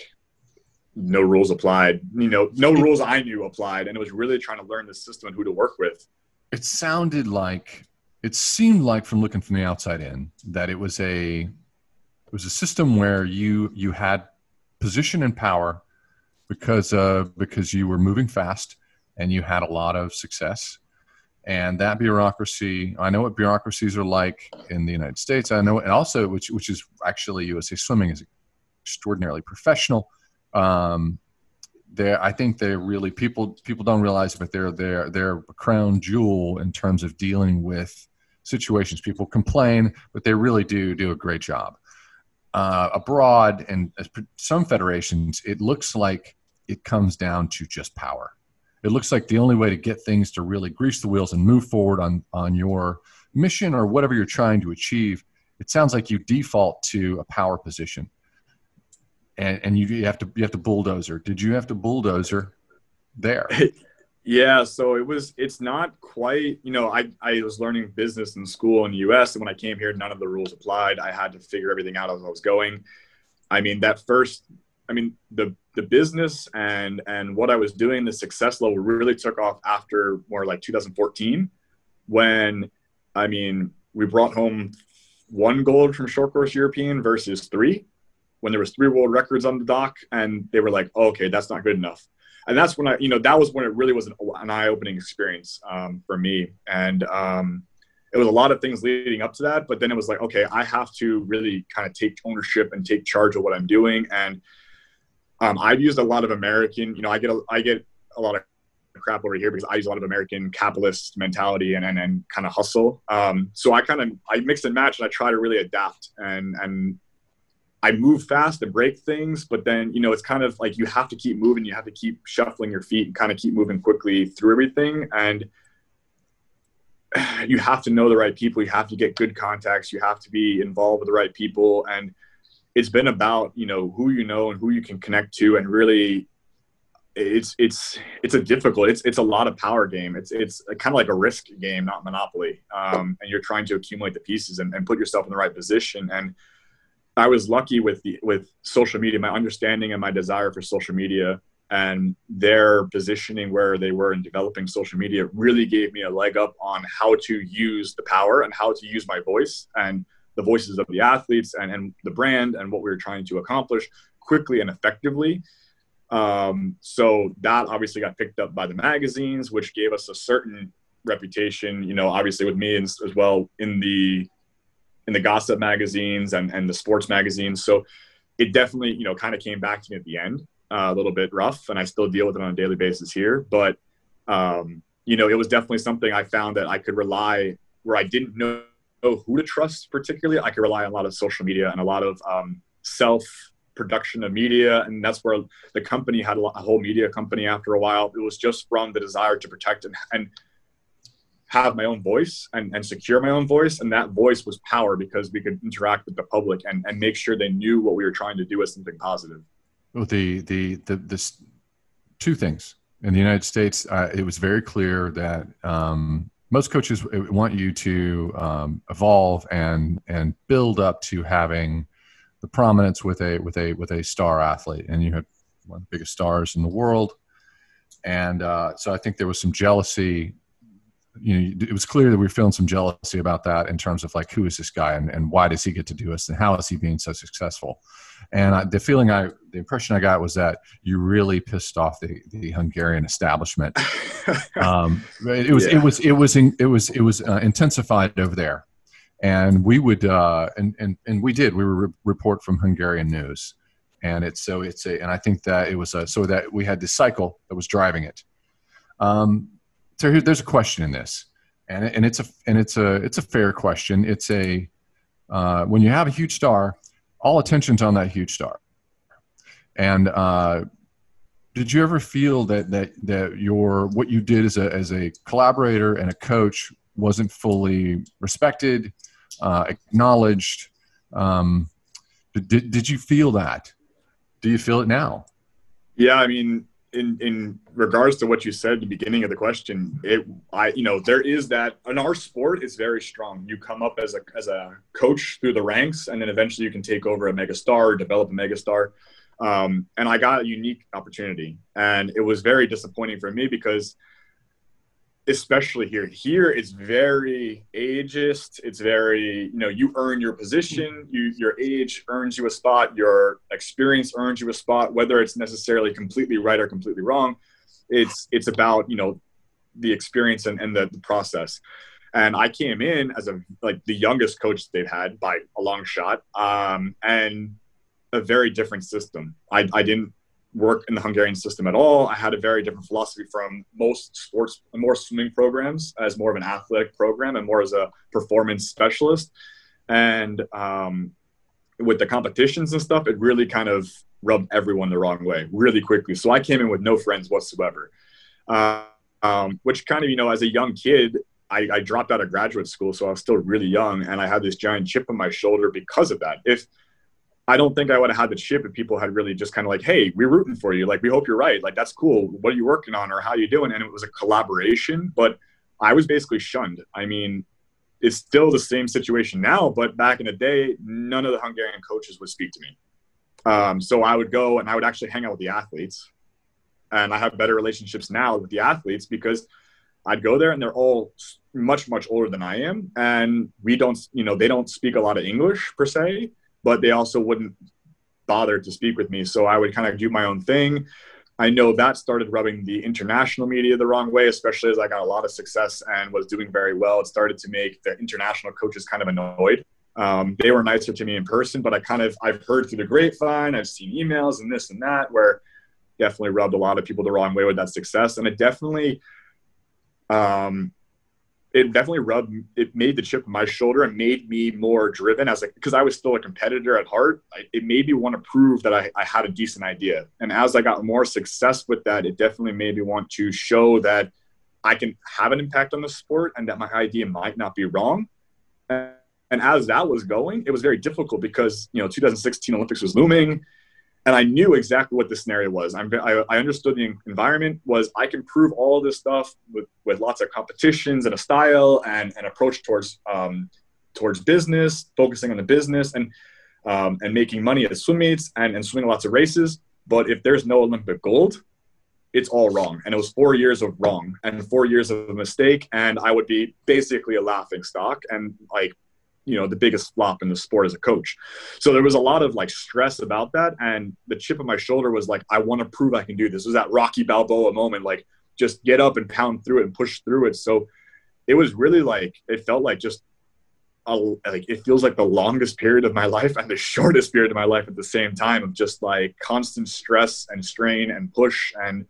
[0.96, 3.88] no rules applied you know no rules i knew applied.
[3.88, 6.06] And it was really trying to learn the system and who to work with.
[6.52, 7.86] It sounded like
[8.24, 12.46] it seemed like from looking from the outside in that it was a it was
[12.46, 14.24] a system where you you had
[14.80, 15.82] position and power
[16.50, 18.76] because uh, because you were moving fast
[19.18, 20.80] and you had a lot of success.
[21.46, 25.52] And that bureaucracy, I know what bureaucracies are like in the United States.
[25.52, 28.24] I know, and also which which is actually USA Swimming is
[28.84, 30.10] extraordinarily professional.
[30.54, 31.18] Um,
[31.94, 36.00] there, I think they're really people people don't realize, but they're they're they're a crown
[36.00, 38.08] jewel in terms of dealing with
[38.44, 39.02] situations.
[39.02, 41.76] People complain, but they really do do a great job.
[42.54, 43.94] Uh, abroad and
[44.36, 46.36] some federations, it looks like
[46.68, 48.32] it comes down to just power.
[48.84, 51.44] It looks like the only way to get things to really grease the wheels and
[51.44, 53.00] move forward on, on your
[53.34, 55.24] mission or whatever you're trying to achieve,
[55.60, 58.10] it sounds like you default to a power position.
[59.38, 61.20] And, and you, you have to you have to bulldozer.
[61.20, 62.54] Did you have to bulldozer
[63.18, 63.48] there?
[64.24, 68.46] Yeah, so it was it's not quite, you know, I, I was learning business in
[68.46, 71.00] school in the US and when I came here none of the rules applied.
[71.00, 72.84] I had to figure everything out as I was going.
[73.50, 74.46] I mean, that first
[74.92, 79.16] I mean, the the business and and what I was doing, the success level really
[79.16, 81.50] took off after more like 2014,
[82.08, 82.70] when
[83.16, 84.72] I mean we brought home
[85.30, 87.86] one gold from short course European versus three,
[88.42, 91.30] when there was three world records on the dock, and they were like, oh, okay,
[91.30, 92.06] that's not good enough.
[92.48, 94.98] And that's when I, you know, that was when it really was an, an eye-opening
[94.98, 96.52] experience um, for me.
[96.68, 97.64] And um,
[98.14, 100.22] it was a lot of things leading up to that, but then it was like,
[100.22, 103.68] okay, I have to really kind of take ownership and take charge of what I'm
[103.68, 104.06] doing.
[104.12, 104.42] And
[105.42, 108.22] um, I've used a lot of American, you know, I get a, I get a
[108.22, 108.44] lot of
[108.94, 112.24] crap over here because I use a lot of American capitalist mentality and and, and
[112.34, 113.02] kind of hustle.
[113.10, 116.10] Um, so I kind of I mix and match and I try to really adapt
[116.18, 117.00] and and
[117.84, 120.86] I move fast and break things, but then you know it's kind of like you
[120.86, 121.66] have to keep moving.
[121.66, 125.08] You have to keep shuffling your feet and kind of keep moving quickly through everything.
[125.12, 125.46] And
[127.48, 128.62] you have to know the right people.
[128.62, 129.92] You have to get good contacts.
[129.92, 131.86] You have to be involved with the right people.
[131.90, 132.14] And
[132.76, 135.68] it's been about you know who you know and who you can connect to, and
[135.68, 136.28] really
[137.16, 140.16] it's it's it's a difficult it's it's a lot of power game.
[140.16, 142.62] It's it's kind of like a risk game not monopoly.
[142.76, 145.54] Um, and you're trying to accumulate the pieces and, and put yourself in the right
[145.54, 146.10] position.
[146.12, 146.36] And
[147.18, 150.96] i was lucky with the with social media my understanding and my desire for social
[150.96, 156.10] media and their positioning where they were in developing social media really gave me a
[156.10, 159.68] leg up on how to use the power and how to use my voice.
[159.78, 160.06] And
[160.36, 163.38] the voices of the athletes and, and the brand and what we were trying to
[163.38, 163.88] accomplish
[164.20, 165.42] quickly and effectively
[166.12, 170.72] um, so that obviously got picked up by the magazines, which gave us a certain
[171.06, 171.84] reputation.
[171.84, 174.28] You know, obviously with me as, as well in the
[175.08, 177.64] in the gossip magazines and and the sports magazines.
[177.64, 177.86] So
[178.38, 180.94] it definitely you know kind of came back to me at the end, uh, a
[180.94, 183.46] little bit rough, and I still deal with it on a daily basis here.
[183.50, 183.78] But
[184.28, 188.04] um, you know, it was definitely something I found that I could rely where I
[188.04, 188.64] didn't know
[189.02, 190.40] who to trust particularly.
[190.40, 193.24] I could rely on a lot of social media and a lot of um, self
[193.76, 195.38] production of media and that's where
[195.74, 198.12] the company had a, whole media company after a while.
[198.16, 200.30] It was just from the desire to protect and, and
[201.48, 204.96] have my own voice and, and secure my own voice and that voice was power
[204.96, 208.04] because we could interact with the public and, and make sure they knew what we
[208.04, 209.42] were trying to do as something positive.
[209.94, 211.42] Well the the the this
[212.20, 212.76] two things.
[213.04, 217.72] In the united states uh, it was very clear that um, most coaches want you
[217.72, 221.88] to um, evolve and and build up to having
[222.42, 225.26] the prominence with a with a with a star athlete, and you had
[225.66, 227.14] one of the biggest stars in the world,
[228.04, 230.34] and uh, so I think there was some jealousy.
[231.20, 234.04] You know, it was clear that we were feeling some jealousy about that in terms
[234.04, 236.30] of like who is this guy and, and why does he get to do this
[236.30, 237.80] and how is he being so successful?
[238.32, 242.00] And I, the feeling I, the impression I got was that you really pissed off
[242.00, 243.78] the, the Hungarian establishment.
[244.56, 245.78] um, it was, yeah.
[245.78, 248.66] it was, it was, it was, it was uh, intensified over there
[249.22, 253.08] and we would uh, and, and and we did we would re- report from Hungarian
[253.08, 253.54] news,
[254.04, 256.66] and it's so it's a and I think that it was a, so that we
[256.66, 258.24] had this cycle that was driving it.
[259.00, 259.50] Um,
[260.02, 261.26] so here, there's a question in this,
[261.70, 264.04] and and it's a and it's a it's a fair question.
[264.04, 264.68] It's a
[265.30, 266.76] uh, when you have a huge star,
[267.20, 268.60] all attention's on that huge star,
[269.76, 270.66] and uh,
[271.54, 275.12] did you ever feel that that that your what you did as a as a
[275.26, 278.92] collaborator and a coach wasn't fully respected
[279.40, 280.70] uh, acknowledged.
[281.14, 281.70] Um,
[282.34, 283.72] did, did you feel that?
[284.42, 285.26] Do you feel it now?
[285.96, 289.36] Yeah, I mean, in in regards to what you said at the beginning of the
[289.36, 293.46] question, it I you know there is that in our sport it's very strong.
[293.48, 296.72] You come up as a as a coach through the ranks, and then eventually you
[296.72, 298.94] can take over a mega star, develop a mega star.
[299.40, 303.96] Um, and I got a unique opportunity, and it was very disappointing for me because
[305.28, 306.08] especially here.
[306.08, 308.60] Here it's very ageist.
[308.64, 312.96] It's very, you know, you earn your position, you your age earns you a spot,
[312.96, 317.36] your experience earns you a spot, whether it's necessarily completely right or completely wrong.
[317.90, 319.22] It's it's about, you know,
[319.80, 321.60] the experience and, and the, the process.
[322.14, 325.86] And I came in as a like the youngest coach they've had by a long
[325.86, 326.24] shot.
[326.36, 327.56] Um, and
[328.14, 329.36] a very different system.
[329.52, 330.14] I, I didn't
[330.54, 332.08] work in the Hungarian system at all.
[332.08, 336.38] I had a very different philosophy from most sports, more swimming programs as more of
[336.38, 339.32] an athletic program and more as a performance specialist.
[339.88, 341.12] And um,
[341.80, 343.90] with the competitions and stuff, it really kind of
[344.24, 346.16] rubbed everyone the wrong way really quickly.
[346.16, 347.92] So I came in with no friends whatsoever,
[348.48, 348.84] uh,
[349.24, 351.18] um, which kind of, you know, as a young kid,
[351.50, 352.94] I, I dropped out of graduate school.
[352.94, 355.72] So I was still really young and I had this giant chip on my shoulder
[355.72, 356.38] because of that.
[356.46, 356.66] If
[357.52, 359.68] I don't think I would have had the chip if people had really just kind
[359.68, 360.86] of like, hey, we're rooting for you.
[360.86, 361.62] Like, we hope you're right.
[361.62, 362.28] Like, that's cool.
[362.28, 363.74] What are you working on or how are you doing?
[363.74, 365.38] And it was a collaboration, but
[365.82, 366.82] I was basically shunned.
[366.96, 367.44] I mean,
[368.00, 371.82] it's still the same situation now, but back in the day, none of the Hungarian
[371.82, 372.78] coaches would speak to me.
[373.46, 376.10] Um, so I would go and I would actually hang out with the athletes.
[376.94, 379.46] And I have better relationships now with the athletes because
[380.06, 381.14] I'd go there and they're all
[381.54, 382.92] much, much older than I am.
[382.96, 386.32] And we don't, you know, they don't speak a lot of English per se
[386.64, 387.56] but they also wouldn't
[388.28, 389.26] bother to speak with me.
[389.26, 390.86] So I would kind of do my own thing.
[391.40, 395.02] I know that started rubbing the international media the wrong way, especially as I got
[395.02, 397.00] a lot of success and was doing very well.
[397.00, 399.66] It started to make the international coaches kind of annoyed.
[399.96, 402.78] Um, they were nicer to me in person, but I kind of I've heard through
[402.78, 405.42] the grapevine, I've seen emails and this and that where
[406.00, 409.02] definitely rubbed a lot of people the wrong way with that success, and it definitely,
[410.10, 410.72] um,
[411.54, 412.34] it definitely rubbed.
[412.56, 415.74] It made the chip on my shoulder and made me more driven as like because
[415.74, 417.24] I was still a competitor at heart.
[417.34, 420.32] I, it made me want to prove that I, I had a decent idea, and
[420.32, 424.12] as I got more success with that, it definitely made me want to show that
[424.64, 427.66] I can have an impact on the sport and that my idea might not be
[427.66, 428.08] wrong.
[428.70, 432.96] And as that was going, it was very difficult because you know 2016 Olympics was
[432.96, 433.44] looming,
[434.06, 435.76] and I knew exactly what the scenario was.
[435.76, 440.00] I'm, I, I understood the environment was I can prove all this stuff with, with
[440.00, 443.50] lots of competitions and a style and an approach towards um,
[443.94, 446.12] towards business, focusing on the business and
[446.66, 449.60] um, and making money as swim meets and, and swimming lots of races.
[449.88, 451.42] But if there's no Olympic gold,
[452.14, 452.82] it's all wrong.
[452.86, 455.68] And it was four years of wrong and four years of a mistake.
[455.74, 458.74] And I would be basically a laughing stock and like,
[459.32, 461.16] you know, the biggest flop in the sport as a coach.
[461.60, 463.56] So there was a lot of like stress about that.
[463.62, 466.30] And the chip on my shoulder was like, I want to prove I can do
[466.30, 466.46] this.
[466.46, 468.06] It was that Rocky Balboa moment, like
[468.38, 470.36] just get up and pound through it and push through it.
[470.36, 470.68] So
[471.28, 473.04] it was really like, it felt like just
[473.86, 477.32] a, like it feels like the longest period of my life and the shortest period
[477.32, 481.14] of my life at the same time of just like constant stress and strain and
[481.14, 481.86] push and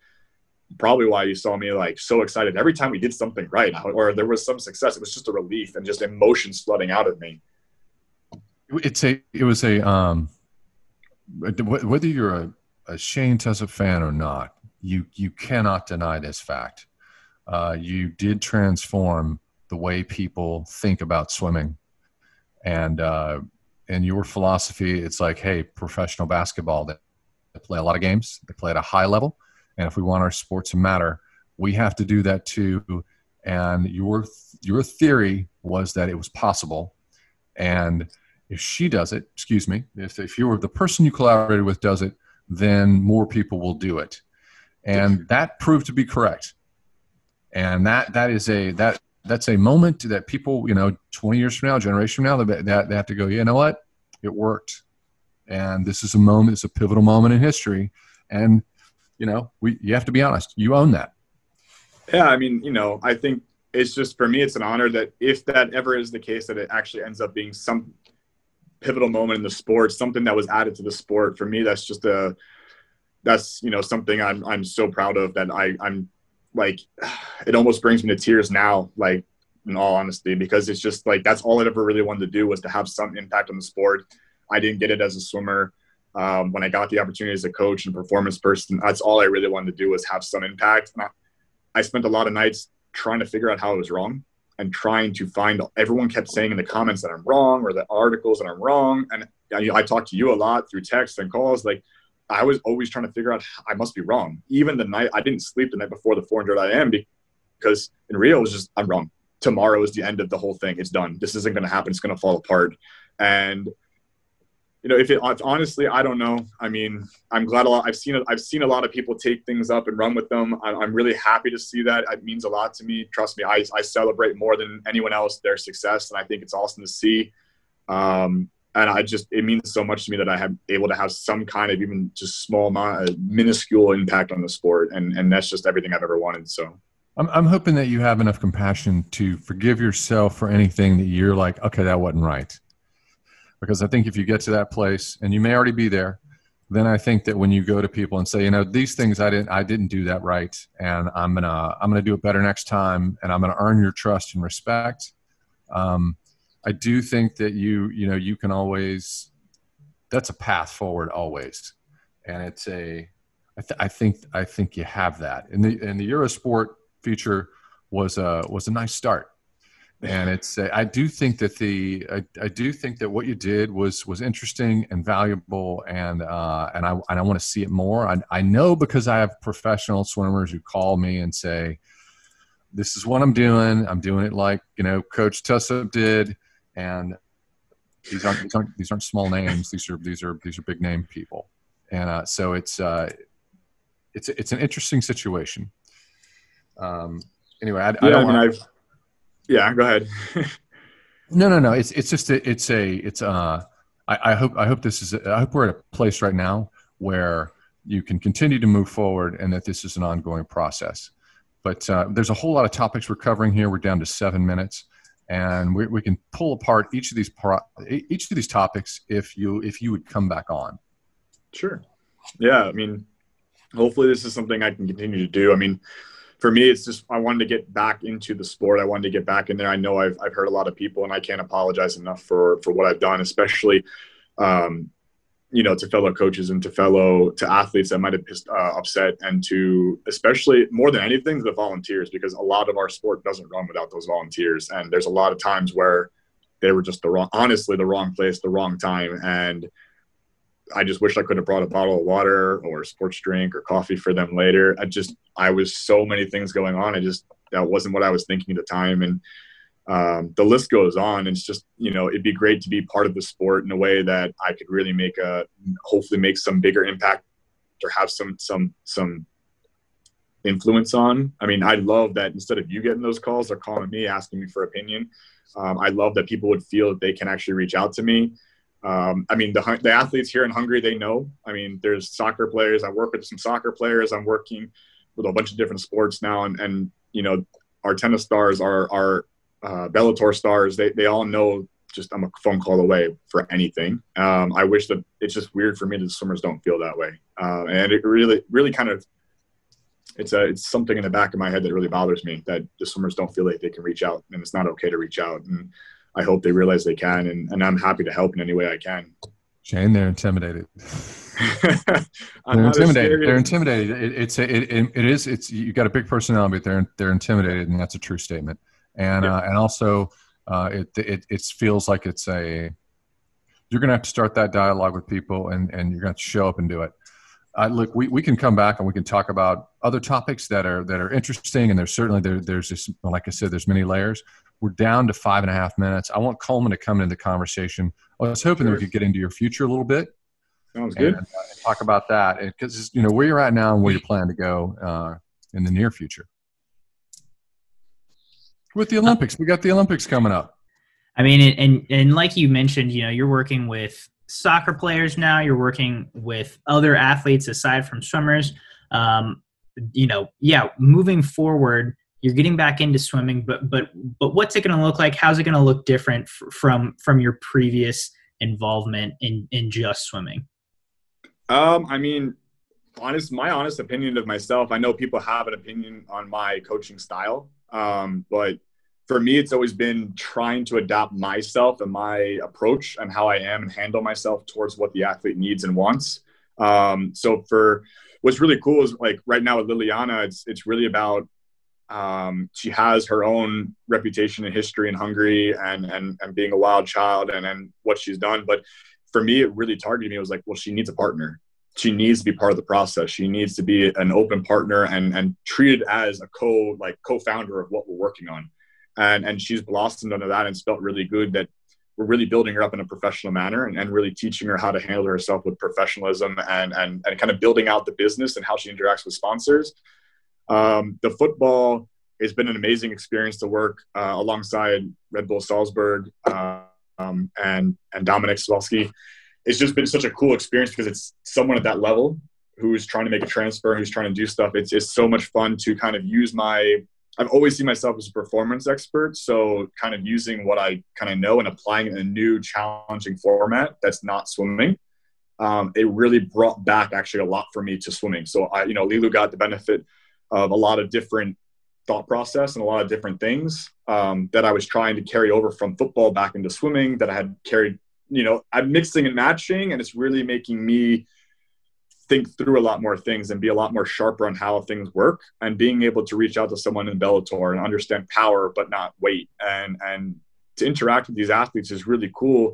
[0.77, 4.13] probably why you saw me like so excited every time we did something right or
[4.13, 4.95] there was some success.
[4.95, 7.41] It was just a relief and just emotions flooding out of me.
[8.69, 10.29] It's a, it was a, um,
[11.39, 12.53] whether you're a,
[12.87, 16.87] a Shane Tusup fan or not, you, you cannot deny this fact.
[17.47, 21.77] Uh, you did transform the way people think about swimming
[22.63, 23.39] and, uh,
[23.89, 26.95] and your philosophy, it's like, Hey, professional basketball, they
[27.61, 28.39] play a lot of games.
[28.47, 29.37] They play at a high level
[29.77, 31.19] and if we want our sport to matter,
[31.57, 33.03] we have to do that too.
[33.43, 34.25] And your
[34.61, 36.93] your theory was that it was possible,
[37.55, 38.07] and
[38.49, 41.79] if she does it, excuse me, if if you were the person you collaborated with
[41.79, 42.13] does it,
[42.49, 44.21] then more people will do it,
[44.83, 46.53] and that proved to be correct.
[47.53, 51.55] And that that is a that that's a moment that people you know 20 years
[51.55, 53.79] from now generation from now that they have to go you know what?
[54.21, 54.83] It worked.
[55.47, 57.91] And this is a moment it's a pivotal moment in history.
[58.29, 58.63] And
[59.21, 60.51] you know, we you have to be honest.
[60.55, 61.13] You own that.
[62.11, 65.13] Yeah, I mean, you know, I think it's just for me, it's an honor that
[65.19, 67.93] if that ever is the case, that it actually ends up being some
[68.79, 71.37] pivotal moment in the sport, something that was added to the sport.
[71.37, 72.35] For me, that's just a
[73.21, 76.09] that's you know something I'm I'm so proud of that I I'm
[76.55, 76.79] like
[77.45, 78.89] it almost brings me to tears now.
[78.97, 79.23] Like
[79.67, 82.47] in all honesty, because it's just like that's all I ever really wanted to do
[82.47, 84.01] was to have some impact on the sport.
[84.49, 85.73] I didn't get it as a swimmer
[86.15, 89.25] um, when I got the opportunity as a coach and performance person, that's all I
[89.25, 90.91] really wanted to do was have some impact.
[90.99, 91.07] I,
[91.73, 94.23] I spent a lot of nights trying to figure out how I was wrong
[94.59, 95.61] and trying to find.
[95.77, 99.05] Everyone kept saying in the comments that I'm wrong or the articles that I'm wrong,
[99.11, 101.63] and I, I talked to you a lot through text and calls.
[101.63, 101.83] Like
[102.29, 104.41] I was always trying to figure out I must be wrong.
[104.49, 106.91] Even the night I didn't sleep the night before the 400 IM
[107.59, 109.09] because in Rio it was just I'm wrong.
[109.39, 110.75] Tomorrow is the end of the whole thing.
[110.77, 111.17] It's done.
[111.19, 111.89] This isn't going to happen.
[111.89, 112.75] It's going to fall apart.
[113.17, 113.67] And
[114.83, 116.45] you know, if it honestly, I don't know.
[116.59, 117.83] I mean, I'm glad a lot.
[117.87, 120.59] I've seen I've seen a lot of people take things up and run with them.
[120.63, 122.05] I'm really happy to see that.
[122.11, 123.07] It means a lot to me.
[123.13, 126.55] Trust me, I, I celebrate more than anyone else their success, and I think it's
[126.55, 127.31] awesome to see.
[127.89, 130.95] Um, and I just it means so much to me that I have able to
[130.95, 135.15] have some kind of even just small amount, of minuscule impact on the sport, and
[135.15, 136.49] and that's just everything I've ever wanted.
[136.49, 136.75] So.
[137.17, 141.35] I'm, I'm hoping that you have enough compassion to forgive yourself for anything that you're
[141.35, 142.57] like, okay, that wasn't right
[143.61, 146.19] because I think if you get to that place, and you may already be there,
[146.69, 149.19] then I think that when you go to people and say, you know, these things
[149.19, 152.41] I didn't, I didn't do that right, and I'm gonna, I'm gonna do it better
[152.41, 155.13] next time, and I'm gonna earn your trust and respect.
[155.69, 156.17] Um,
[156.65, 159.27] I do think that you, you know, you can always.
[160.09, 161.73] That's a path forward always,
[162.25, 163.07] and it's a.
[163.57, 166.67] I, th- I think I think you have that, and the and the Eurosport
[167.03, 167.49] feature
[167.91, 169.30] was a was a nice start
[170.03, 173.35] and it's uh, i do think that the I, I, do think that what you
[173.35, 177.61] did was was interesting and valuable and uh, and i and i want to see
[177.61, 178.07] it more.
[178.07, 181.79] I, I know because i have professional swimmers who call me and say
[182.73, 183.87] this is what i'm doing.
[183.87, 186.35] I'm doing it like you know coach tusup did.
[186.75, 187.15] And
[188.09, 189.69] these aren't, these aren't these aren't small names.
[189.69, 191.49] These are these are these are big name people.
[191.91, 193.11] And uh, so it's uh,
[194.13, 195.71] it's it's an interesting situation.
[196.77, 197.21] Um,
[197.61, 198.59] anyway I, yeah, I don't I mean, want
[199.51, 200.07] yeah, go ahead.
[201.29, 201.73] no, no, no.
[201.73, 203.63] It's it's just a, it's a it's uh.
[204.07, 206.71] I, I hope I hope this is I hope we're at a place right now
[206.97, 207.51] where
[207.85, 211.11] you can continue to move forward and that this is an ongoing process.
[211.63, 213.69] But uh, there's a whole lot of topics we're covering here.
[213.69, 214.85] We're down to seven minutes,
[215.29, 217.59] and we, we can pull apart each of these pro-
[217.89, 220.79] each of these topics if you if you would come back on.
[221.53, 221.83] Sure.
[222.39, 223.05] Yeah, I mean,
[223.75, 225.51] hopefully this is something I can continue to do.
[225.51, 225.79] I mean,
[226.41, 228.79] for me, it's just I wanted to get back into the sport.
[228.79, 229.69] I wanted to get back in there.
[229.69, 232.59] I know I've I've hurt a lot of people, and I can't apologize enough for
[232.63, 233.83] for what I've done, especially.
[234.37, 234.89] Um,
[235.53, 238.71] you know, to fellow coaches and to fellow to athletes that might have pissed, uh,
[238.77, 243.21] upset, and to especially more than anything the volunteers, because a lot of our sport
[243.23, 246.09] doesn't run without those volunteers, and there's a lot of times where
[246.61, 249.69] they were just the wrong, honestly, the wrong place, the wrong time, and
[250.75, 253.55] I just wish I could have brought a bottle of water or a sports drink
[253.55, 254.75] or coffee for them later.
[254.79, 256.95] I just, I was so many things going on.
[256.95, 259.01] I just, that wasn't what I was thinking at the time.
[259.01, 259.21] And
[259.87, 261.27] um, the list goes on.
[261.27, 263.75] It's just, you know, it'd be great to be part of the sport in a
[263.75, 265.45] way that I could really make a,
[265.83, 267.23] hopefully make some bigger impact
[267.83, 269.25] or have some, some, some
[270.43, 271.33] influence on.
[271.39, 274.39] I mean, I love that instead of you getting those calls, they're calling me, asking
[274.39, 275.09] me for opinion.
[275.55, 278.33] Um, I love that people would feel that they can actually reach out to me
[278.83, 281.29] um, I mean, the, the athletes here in Hungary, they know.
[281.45, 282.83] I mean, there's soccer players.
[282.83, 284.11] I work with some soccer players.
[284.11, 284.71] I'm working
[285.15, 286.45] with a bunch of different sports now.
[286.45, 287.45] And, and you know,
[287.83, 289.25] our tennis stars, our, our
[289.61, 294.01] uh, Bellator stars, they, they all know just I'm a phone call away for anything.
[294.15, 296.97] Um, I wish that it's just weird for me that the swimmers don't feel that
[296.97, 297.19] way.
[297.39, 299.05] Uh, and it really, really kind of,
[300.17, 302.63] it's a, it's something in the back of my head that really bothers me that
[302.79, 305.19] the swimmers don't feel like they can reach out and it's not okay to reach
[305.19, 305.43] out.
[305.43, 305.69] And,
[306.15, 308.67] I hope they realize they can, and, and I'm happy to help in any way
[308.69, 309.13] I can.
[309.63, 310.67] Shane, they're intimidated.
[311.63, 313.21] they're intimidated.
[313.21, 314.03] They're intimidated.
[314.03, 317.11] It, it's a, it, it is it's you got a big personality, but they're they're
[317.11, 318.59] intimidated, and that's a true statement.
[318.95, 319.35] And yeah.
[319.35, 320.09] uh, and also,
[320.47, 322.71] uh, it, it it feels like it's a
[323.69, 326.19] you're going to have to start that dialogue with people, and and you're going to
[326.19, 326.91] show up and do it.
[327.57, 330.65] Uh, look, we, we can come back and we can talk about other topics that
[330.65, 333.83] are that are interesting, and there's certainly there, there's this like I said, there's many
[333.83, 334.23] layers.
[334.61, 336.11] We're down to five and a half minutes.
[336.11, 337.91] I want Coleman to come into the conversation.
[338.21, 338.75] I was hoping sure.
[338.75, 340.09] that we could get into your future a little bit.
[340.75, 341.15] Sounds good.
[341.15, 341.23] Uh,
[341.63, 344.33] talk about that because you know where you're at now and where you plan to
[344.33, 345.15] go uh,
[345.53, 346.27] in the near future.
[348.73, 350.57] With the Olympics, we got the Olympics coming up.
[351.17, 355.39] I mean, and and like you mentioned, you know, you're working with soccer players now.
[355.39, 358.53] You're working with other athletes aside from swimmers.
[358.91, 359.41] Um,
[359.91, 364.63] you know, yeah, moving forward, you're getting back into swimming but but but what's it
[364.63, 365.15] going to look like?
[365.15, 370.05] How's it going to look different f- from from your previous involvement in in just
[370.05, 370.47] swimming?
[371.49, 372.35] Um i mean
[372.99, 376.99] honest my honest opinion of myself i know people have an opinion on my coaching
[376.99, 378.59] style um but
[379.07, 383.37] for me it's always been trying to adapt myself and my approach and how i
[383.37, 386.21] am and handle myself towards what the athlete needs and wants.
[386.57, 387.83] Um so for
[388.21, 391.27] what's really cool is like right now with liliana it's it's really about
[391.91, 396.57] um, she has her own reputation and history in Hungary and, and, and being a
[396.57, 398.45] wild child and, and what she's done.
[398.47, 398.63] But
[399.11, 400.15] for me, it really targeted me.
[400.15, 401.39] It was like, well, she needs a partner.
[401.75, 403.09] She needs to be part of the process.
[403.09, 407.59] She needs to be an open partner and, and treated as a co like co-founder
[407.59, 408.49] of what we're working on.
[408.97, 411.49] And, and she's blossomed under that and it's felt really good that
[411.97, 414.71] we're really building her up in a professional manner and, and really teaching her how
[414.71, 418.45] to handle herself with professionalism and, and, and kind of building out the business and
[418.45, 419.73] how she interacts with sponsors
[420.51, 421.87] um, the football
[422.21, 426.63] has been an amazing experience to work uh, alongside Red Bull Salzburg uh,
[426.99, 428.91] um, and and Dominik Szoboszlai.
[429.45, 432.19] It's just been such a cool experience because it's someone at that level
[432.57, 434.51] who's trying to make a transfer, who's trying to do stuff.
[434.53, 436.83] It's it's so much fun to kind of use my.
[437.17, 441.11] I've always seen myself as a performance expert, so kind of using what I kind
[441.11, 444.77] of know and applying it in a new, challenging format that's not swimming.
[445.39, 448.25] Um, it really brought back actually a lot for me to swimming.
[448.25, 449.85] So I, you know, Lilu got the benefit
[450.31, 451.37] of a lot of different
[451.87, 455.31] thought process and a lot of different things um, that I was trying to carry
[455.31, 457.79] over from football back into swimming that I had carried.
[458.09, 461.07] You know, I'm mixing and matching, and it's really making me
[462.11, 464.93] think through a lot more things and be a lot more sharper on how things
[464.93, 468.69] work and being able to reach out to someone in Bellator and understand power but
[468.69, 470.15] not weight and and
[470.57, 472.53] to interact with these athletes is really cool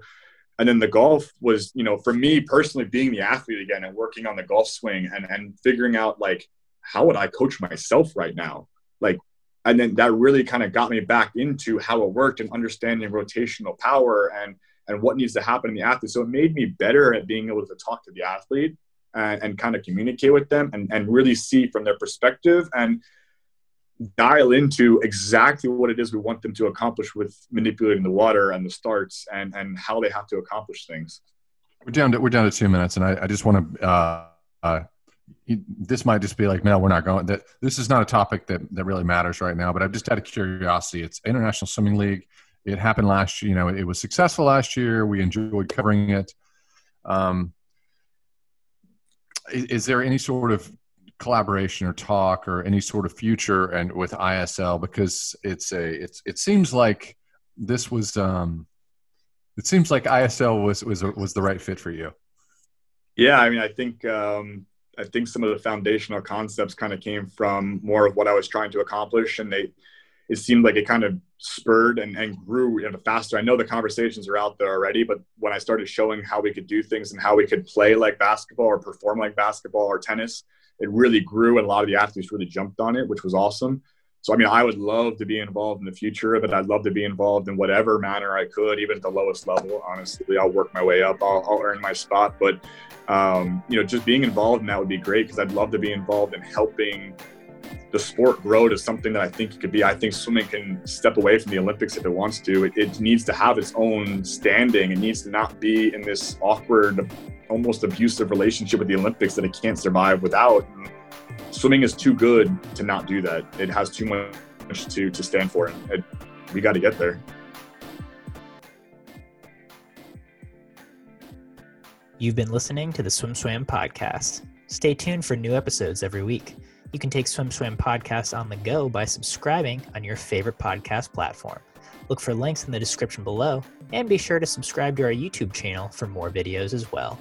[0.59, 3.95] and then the golf was you know for me personally being the athlete again and
[3.95, 6.47] working on the golf swing and and figuring out like
[6.91, 8.67] how would I coach myself right now?
[9.02, 9.18] Like,
[9.66, 13.09] and then that really kind of got me back into how it worked and understanding
[13.09, 14.55] rotational power and
[14.88, 16.11] and what needs to happen in the athlete.
[16.11, 18.78] So it made me better at being able to talk to the athlete
[19.14, 23.01] and, and kind of communicate with them and, and really see from their perspective and
[24.16, 28.51] dial into exactly what it is we want them to accomplish with manipulating the water
[28.51, 31.22] and the starts and and how they have to accomplish things.
[31.86, 34.28] We're down to we're down to two minutes, and I, I just want to uh,
[34.64, 34.80] uh,
[35.47, 37.25] this might just be like, no, we're not going.
[37.28, 39.71] That this is not a topic that that really matters right now.
[39.73, 42.28] But I've just out of curiosity, it's International Swimming League.
[42.65, 43.49] It happened last year.
[43.49, 45.05] You know, it was successful last year.
[45.05, 46.34] We enjoyed covering it.
[47.05, 47.53] Um,
[49.53, 50.69] is, is there any sort of
[51.19, 56.21] collaboration or talk or any sort of future and with ISL because it's a it's
[56.25, 57.17] it seems like
[57.57, 58.67] this was um
[59.57, 62.13] it seems like ISL was was was the right fit for you.
[63.15, 64.67] Yeah, I mean, I think um,
[64.98, 68.34] I think some of the foundational concepts kind of came from more of what I
[68.34, 69.72] was trying to accomplish, and they
[70.30, 73.38] it seemed like it kind of spurred and, and grew you know, faster.
[73.38, 76.54] I know the conversations are out there already, but when I started showing how we
[76.54, 80.00] could do things and how we could play like basketball or perform like basketball or
[80.00, 80.43] tennis,
[80.80, 83.34] it really grew, and a lot of the athletes really jumped on it, which was
[83.34, 83.82] awesome.
[84.22, 86.51] So, I mean, I would love to be involved in the future of it.
[86.51, 89.82] I'd love to be involved in whatever manner I could, even at the lowest level.
[89.88, 91.22] Honestly, I'll work my way up.
[91.22, 92.36] I'll, I'll earn my spot.
[92.39, 92.59] But,
[93.07, 95.80] um, you know, just being involved in that would be great because I'd love to
[95.80, 97.13] be involved in helping
[97.91, 99.84] the sport grow to something that I think it could be.
[99.84, 102.65] I think swimming can step away from the Olympics if it wants to.
[102.65, 104.91] It, it needs to have its own standing.
[104.91, 107.09] It needs to not be in this awkward,
[107.49, 110.68] almost abusive relationship with the Olympics that it can't survive without.
[111.51, 113.45] Swimming is too good to not do that.
[113.59, 116.03] It has too much to to stand for, and it,
[116.53, 117.20] we got to get there.
[122.20, 124.45] You've been listening to the SwimSwam podcast.
[124.68, 126.55] Stay tuned for new episodes every week.
[126.91, 131.59] You can take SwimSwam podcast on the go by subscribing on your favorite podcast platform.
[132.09, 133.63] Look for links in the description below,
[133.93, 137.20] and be sure to subscribe to our YouTube channel for more videos as well.